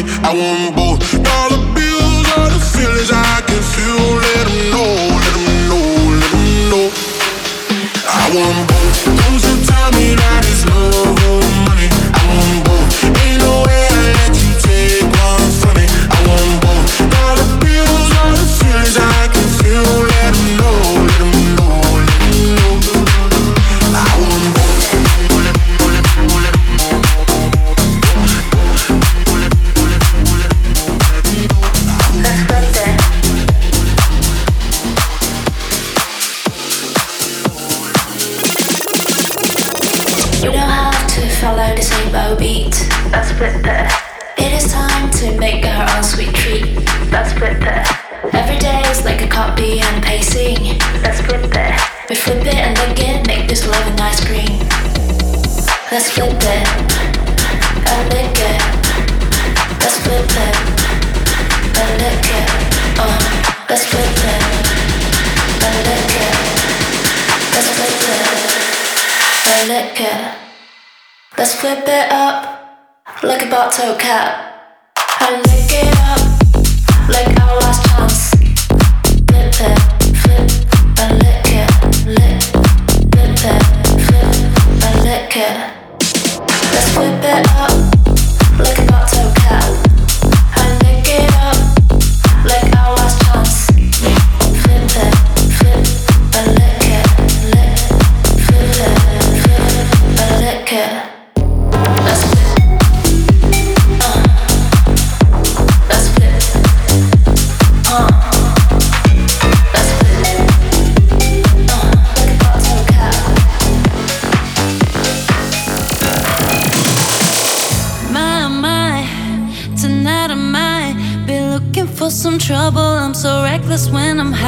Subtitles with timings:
[0.00, 0.57] I won't
[73.38, 74.96] like a bottle cap.
[74.96, 76.20] I lick it up
[77.08, 78.30] like our last chance.
[79.28, 79.78] Flip it,
[80.22, 80.48] flip,
[80.98, 81.70] I lick it,
[82.06, 82.42] lick,
[83.12, 83.62] flip it,
[84.06, 84.30] flip,
[84.82, 85.56] I lick it.
[86.72, 87.17] Let's flip.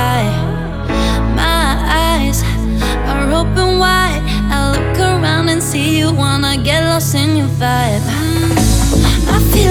[0.00, 0.30] high.
[1.42, 1.66] My
[2.08, 2.38] eyes
[3.10, 4.22] are open wide.
[4.54, 8.04] I look around and see you, wanna get lost in your vibe.
[9.34, 9.69] I feel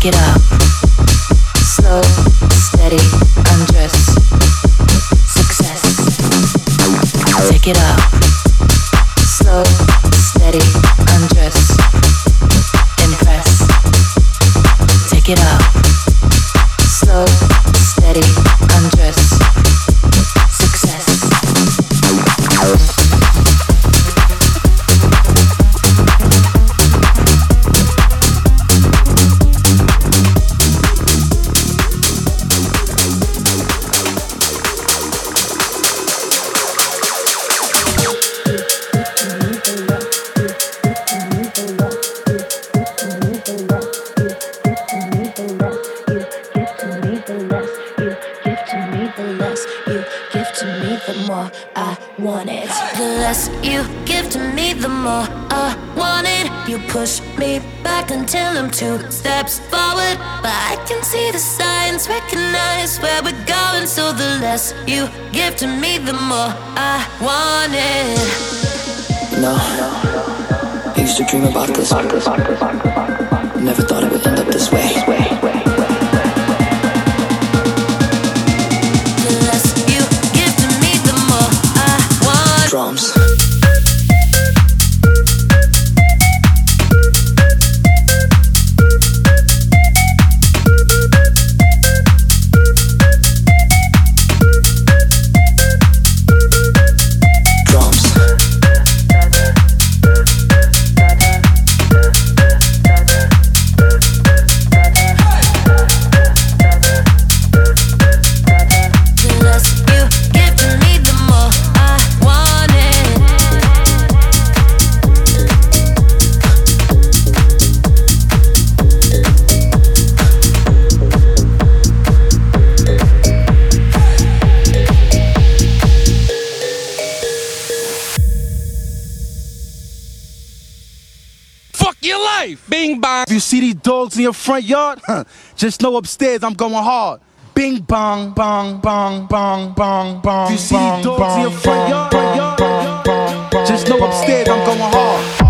[0.00, 0.40] Take it up.
[1.58, 2.00] Slow,
[2.48, 2.96] steady,
[3.52, 4.14] undress.
[5.26, 5.82] Success.
[7.66, 8.19] It up.
[71.40, 72.69] dream about this.
[134.16, 135.00] In your front yard?
[135.56, 137.20] Just know upstairs I'm going hard.
[137.54, 140.52] Bing bong, bong, bong, bong, bong, bong.
[140.52, 142.10] You see dogs in your front yard?
[143.66, 145.49] Just know upstairs I'm going hard.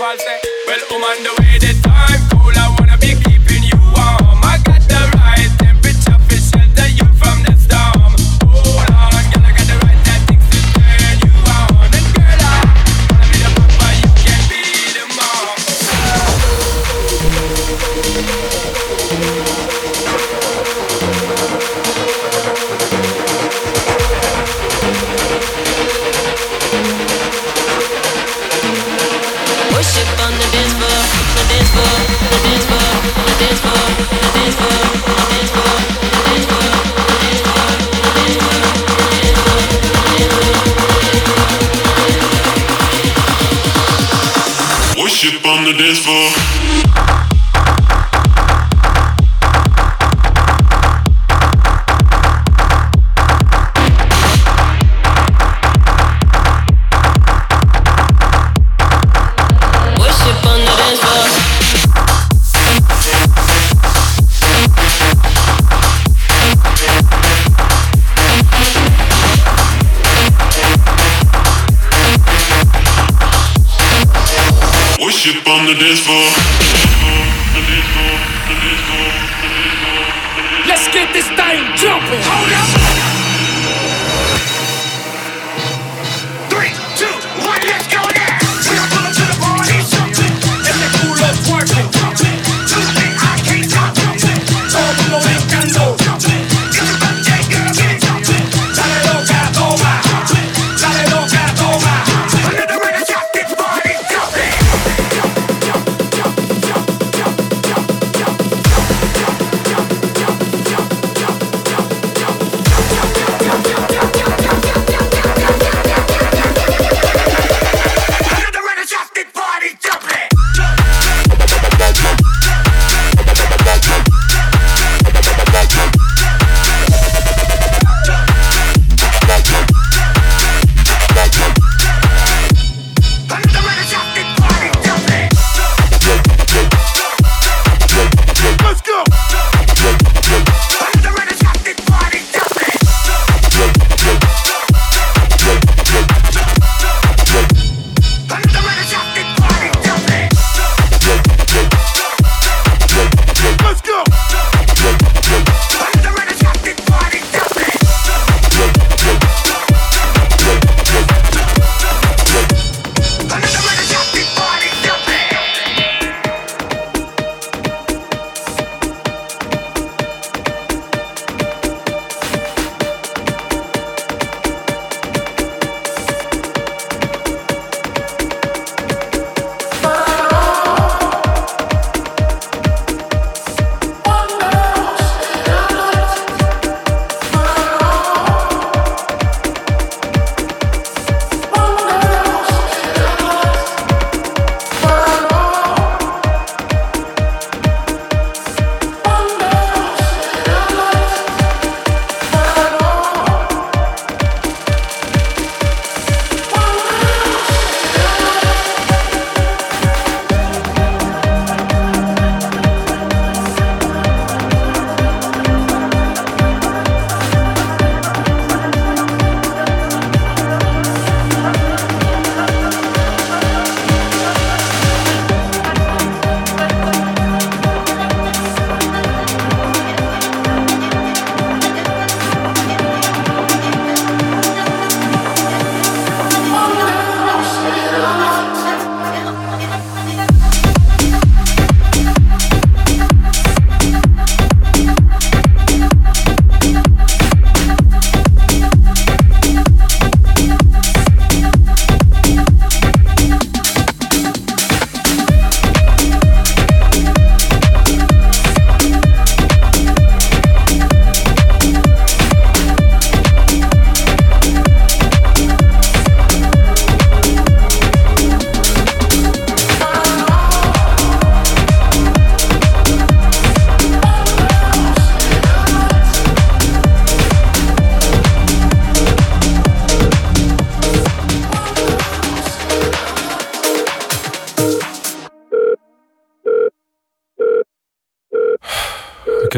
[0.00, 0.14] Well,
[0.92, 1.77] I'm on the way that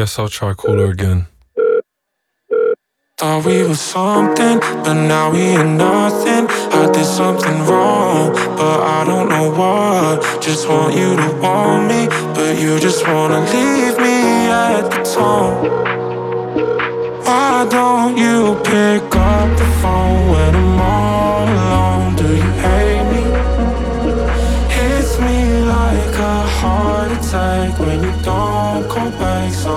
[0.01, 1.27] guess I'll try call her again.
[3.19, 6.43] Thought we were something, but now we are nothing.
[6.81, 10.41] I did something wrong, but I don't know what.
[10.41, 12.01] Just want you to want me,
[12.35, 14.17] but you just wanna leave me
[14.69, 15.57] at the tone.
[17.25, 18.37] Why don't you
[18.71, 19.05] pick
[19.35, 22.15] up the phone when I'm all alone?
[22.21, 23.23] Do you hate me?
[24.77, 25.37] Hits me
[25.75, 28.60] like a heart attack when you don't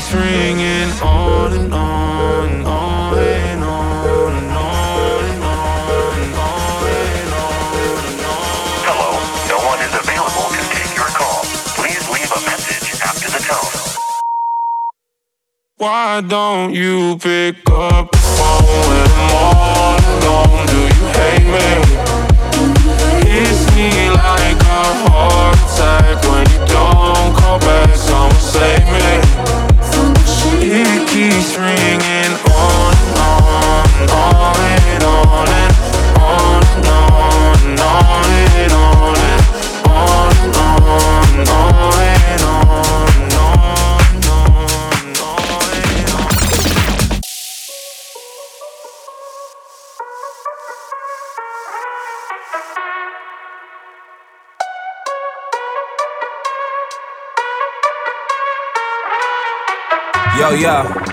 [0.00, 4.32] keeps ringing on and on, on and on.
[8.86, 9.10] Hello,
[9.48, 11.42] no one is available to take your call.
[11.76, 13.72] Please leave a message after the tone.
[15.76, 20.66] Why don't you pick up the phone when I'm all alone?
[20.66, 21.68] Do you hate me?
[23.28, 27.94] Hits me like a heart attack when you don't call back.
[27.96, 29.29] Someone save me.
[31.20, 35.76] Keeps ringing on and on and on and on and
[36.16, 37.20] on and on
[37.60, 38.24] and on and on
[38.56, 39.36] and on and
[39.80, 40.78] on and on
[41.28, 41.66] and on and on
[42.30, 43.58] and on
[44.00, 45.36] and on
[45.76, 46.30] and on.
[60.38, 61.09] Yo, yo,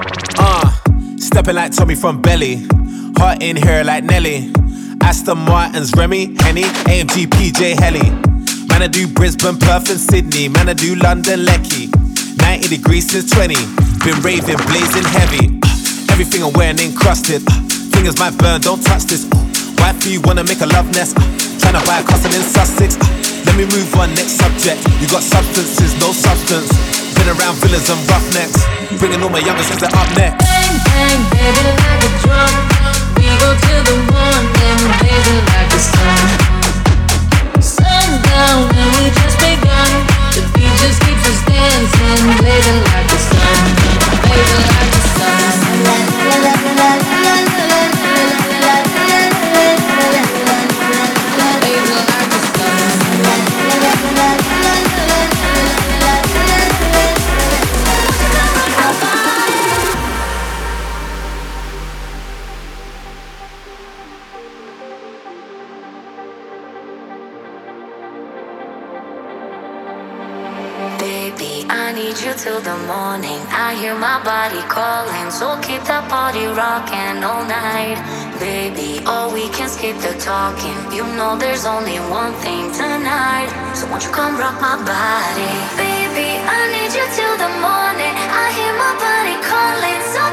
[1.28, 2.66] stepping like Tommy from Belly,
[3.18, 4.52] heart in here like Nelly.
[5.04, 8.10] Aston Martin's Remy, Henny, AMG, PJ Helly.
[8.68, 10.48] Man, I do Brisbane, Perth, and Sydney.
[10.48, 11.92] Man, I do London, Lecky.
[12.40, 13.56] 90 degrees since 20.
[14.04, 15.60] Been raving, blazing heavy.
[16.12, 17.44] Everything I'm wearing encrusted.
[17.92, 19.28] Fingers might burn, don't touch this.
[19.78, 21.16] Wifey, you wanna make a love nest?
[21.60, 22.98] Tryna buy a castle in Sussex.
[23.46, 24.80] Let me move on, next subject.
[25.02, 27.07] You got substances, no substance.
[27.18, 28.62] Been around villas and roughnecks.
[29.00, 30.38] Bringing all my youngest cause they're up next.
[30.46, 32.54] Bang, bang, baby, like a drum.
[33.18, 36.24] We go till the morning, baby, like the sun.
[37.62, 39.92] Sundown, and we just begun.
[40.36, 43.62] The beat just keeps us dancing, baby, like the sun.
[44.24, 44.87] Baby, like
[79.08, 80.76] oh, we can skip the talking.
[80.92, 83.50] You know there's only one thing tonight.
[83.74, 85.52] So won't you come rock my body?
[85.80, 88.16] Baby, I need you till the morning.
[88.44, 90.27] I hear my body calling, so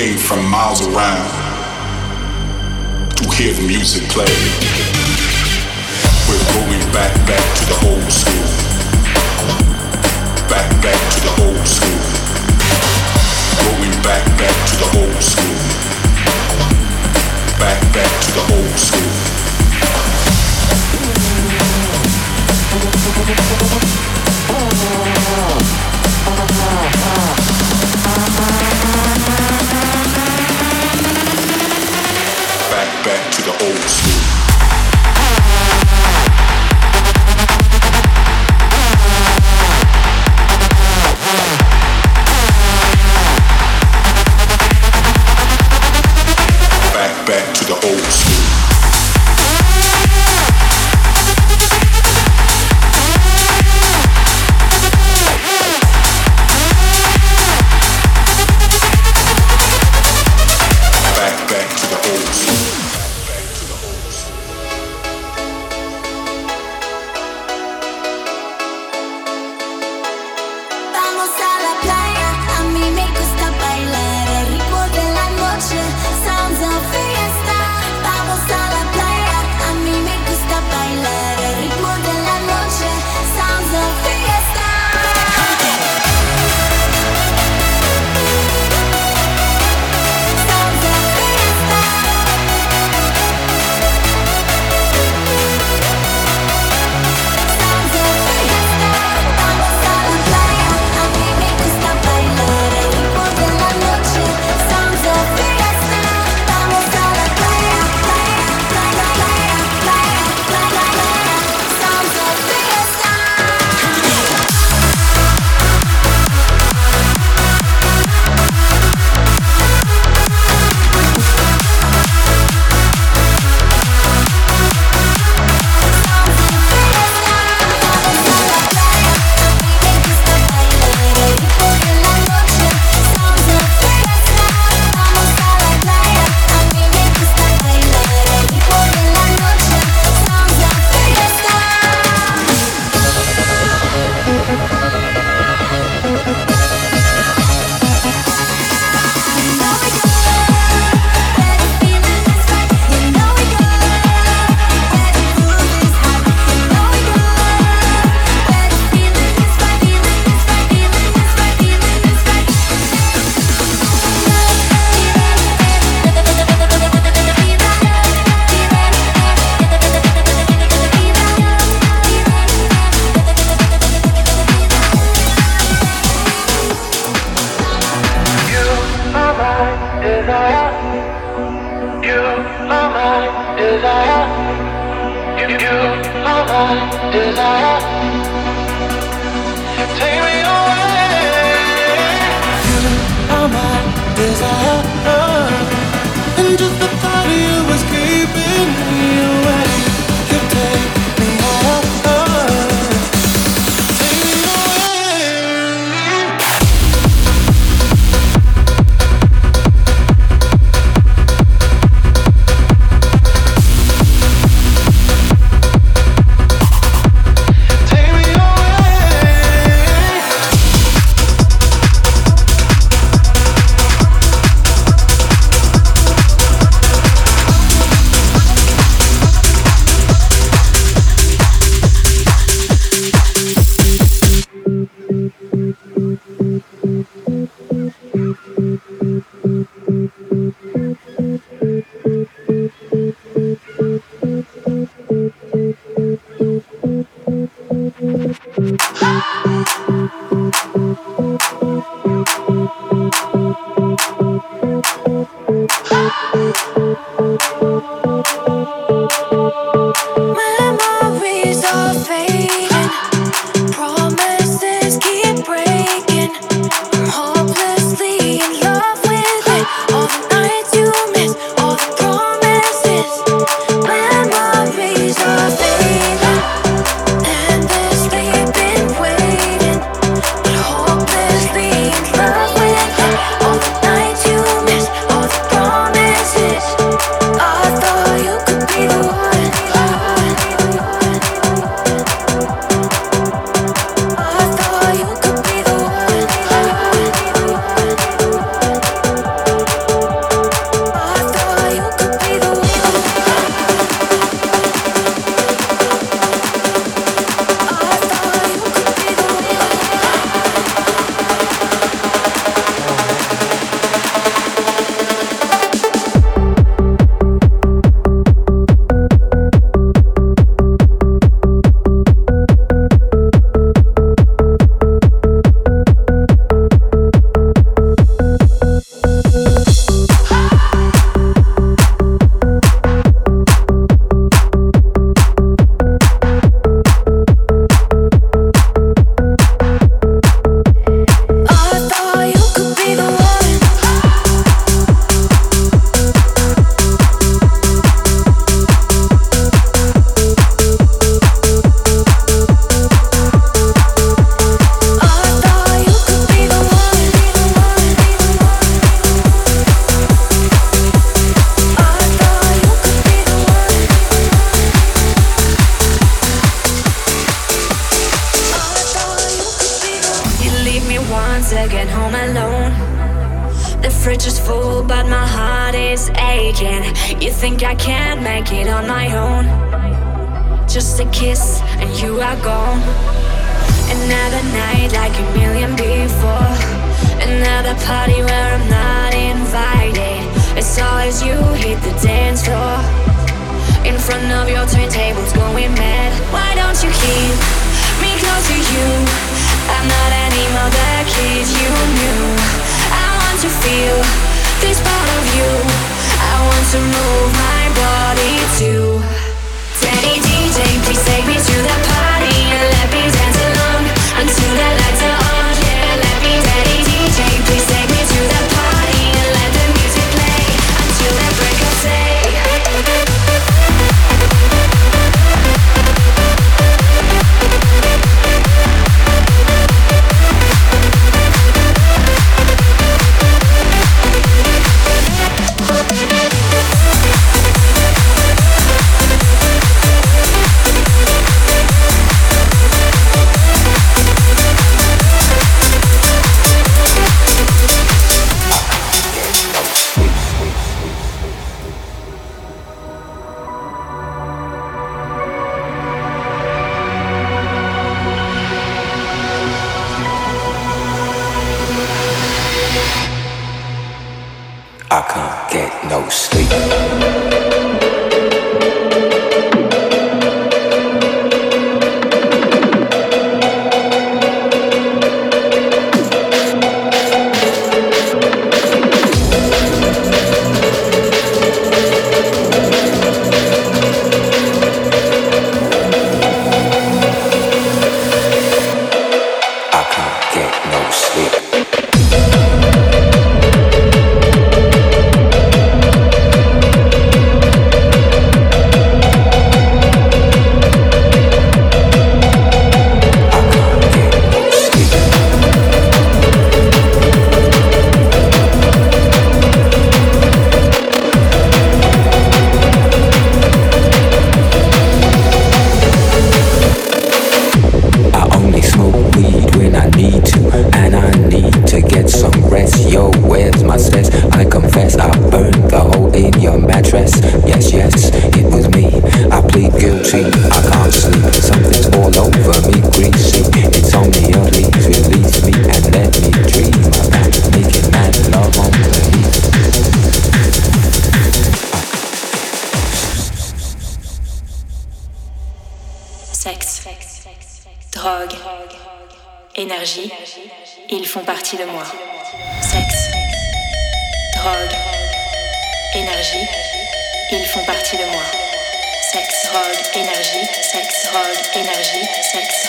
[0.00, 1.28] came from miles around
[3.16, 4.24] to hear the music play.
[6.26, 8.48] We're going back, back to the old school.
[10.48, 12.00] Back, back to the old school.
[13.60, 15.58] Going back, back to the old school.
[17.60, 19.10] Back, back to the old school.
[23.28, 25.19] Back, back
[33.04, 34.20] back to the old school.
[46.92, 48.49] Back, back to the old school.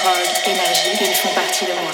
[0.02, 1.92] Drogue, énergie, ils font partie de moi.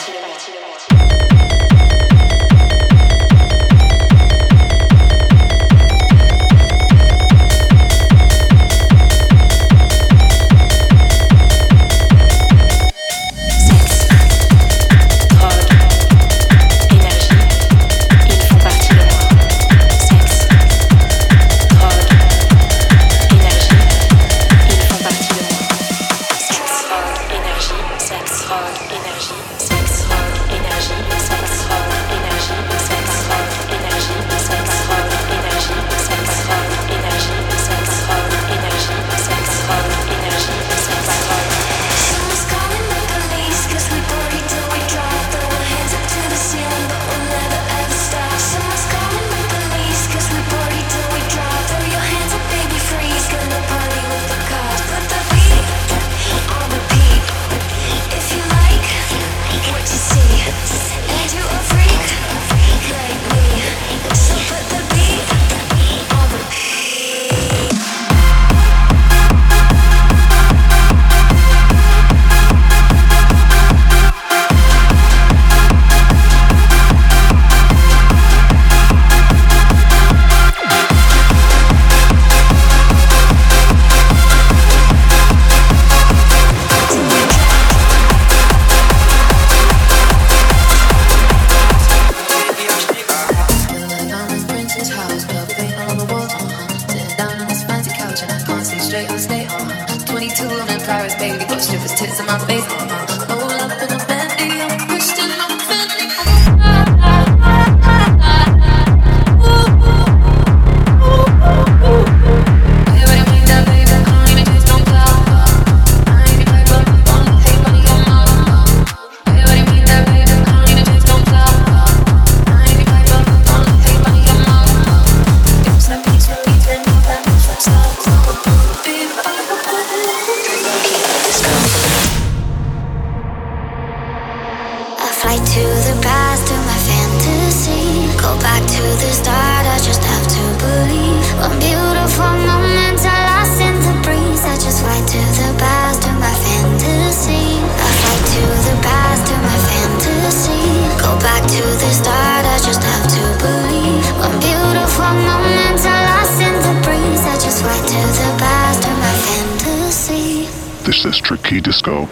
[161.68, 162.07] disco.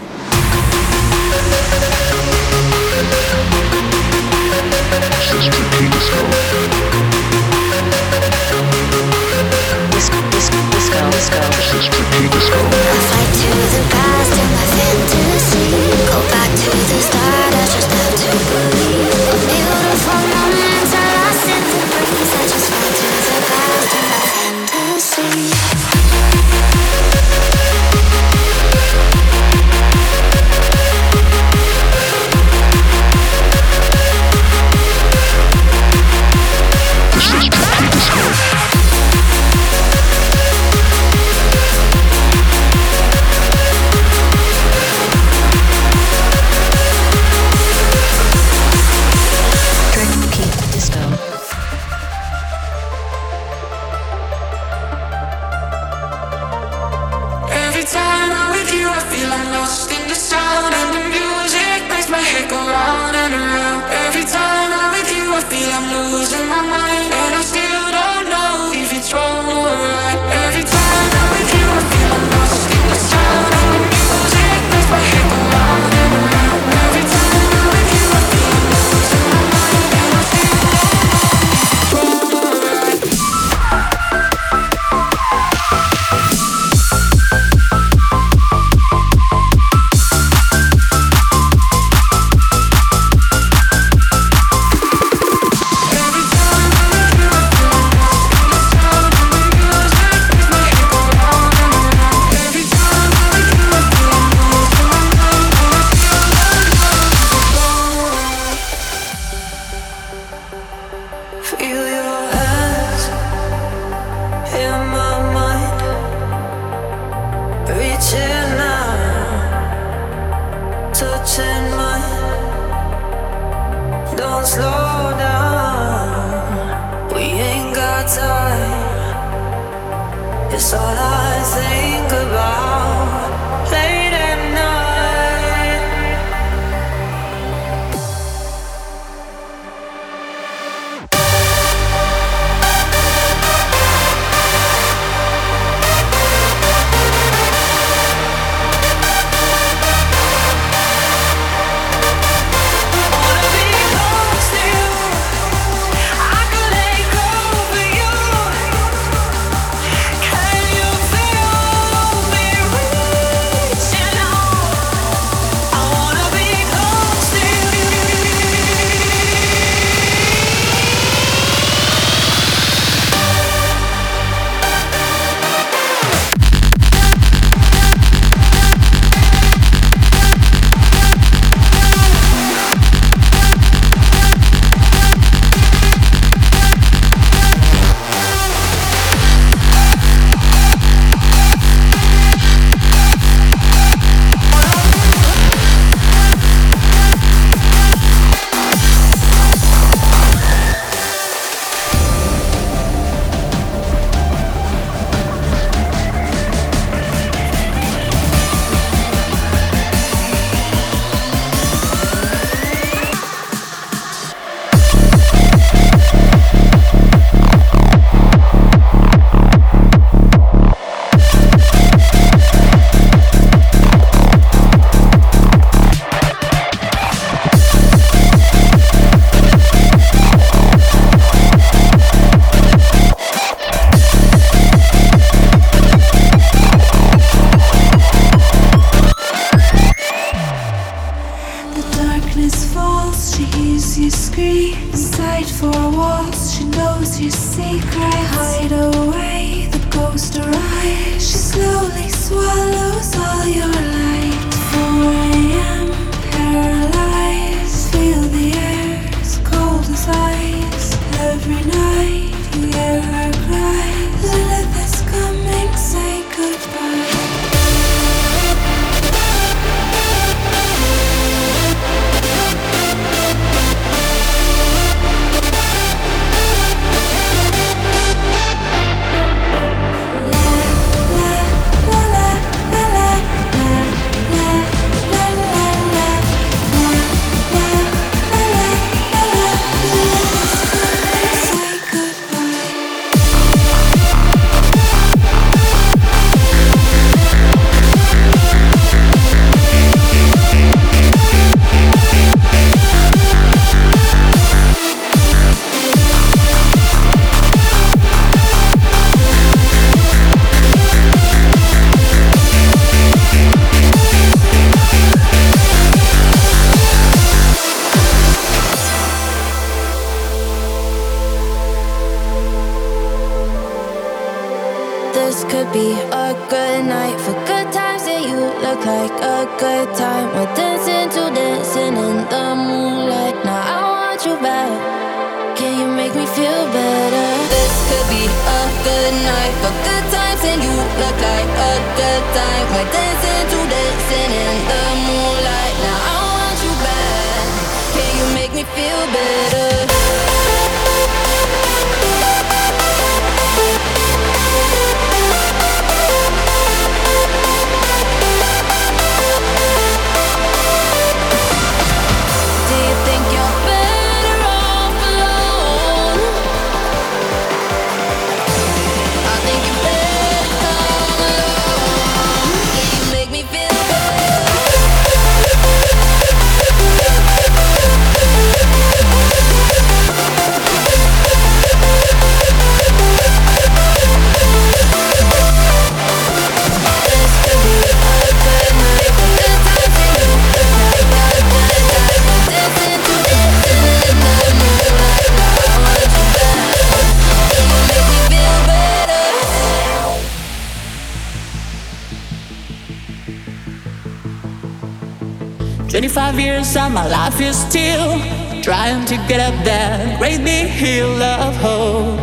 [405.96, 408.20] 25 years and my life is still
[408.62, 412.20] trying to get up that great big hill of hope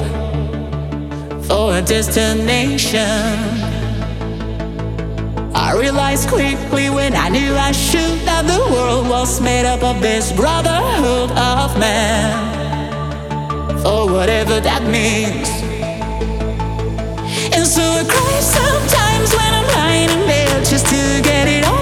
[1.46, 3.00] for a destination.
[5.54, 10.02] I realized quickly when I knew I should that the world was made up of
[10.02, 12.28] this brotherhood of man,
[13.82, 15.48] for whatever that means.
[17.56, 21.81] And so I cry sometimes when I'm lying in bed just to get it all.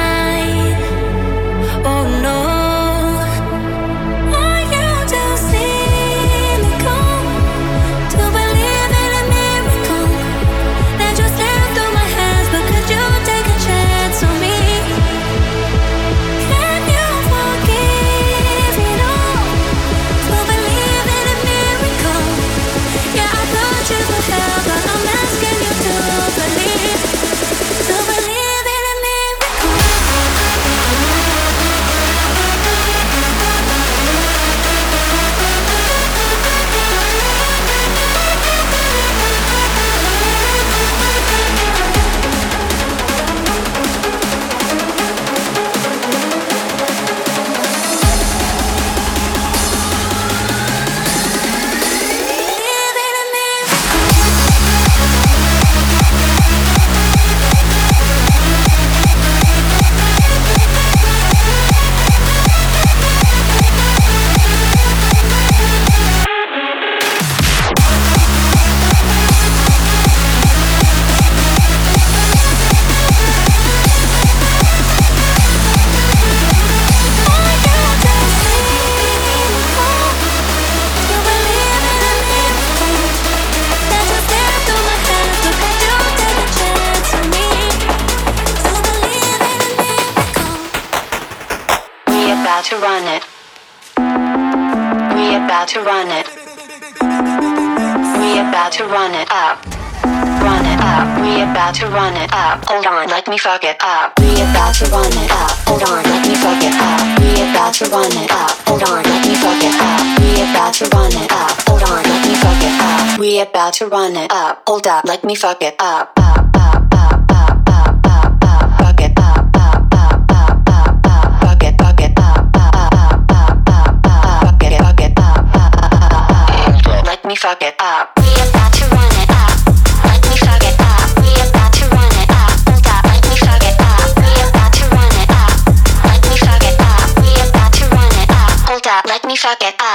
[92.69, 93.23] Run it.
[95.17, 96.27] We about to run it.
[98.21, 99.65] We about to run it up.
[100.05, 101.21] Run it up.
[101.21, 102.63] We about to run it up.
[102.69, 104.13] Hold on, let me fuck it up.
[104.19, 105.51] We about to run it up.
[105.65, 107.19] Hold on, let me fuck it up.
[107.19, 108.51] We about to run it up.
[108.67, 110.05] Hold on, let me fuck it up.
[110.21, 111.57] We about to run it up.
[111.67, 113.19] Hold on, let me fuck it up.
[113.19, 114.61] We about to run it up.
[114.67, 116.50] Hold up, let me fuck it up, up,
[127.31, 128.11] me fuck it up.
[128.17, 129.55] About to run it up.
[130.03, 131.15] Let me fuck it up.
[131.23, 132.51] We about to run it up.
[132.67, 134.11] Hold up, let me fuck it up.
[134.19, 135.55] We about to run it up.
[136.03, 137.07] Let me fuck it up.
[137.23, 138.51] We about to run it up.
[138.67, 139.90] Hold up, let me fuck it up.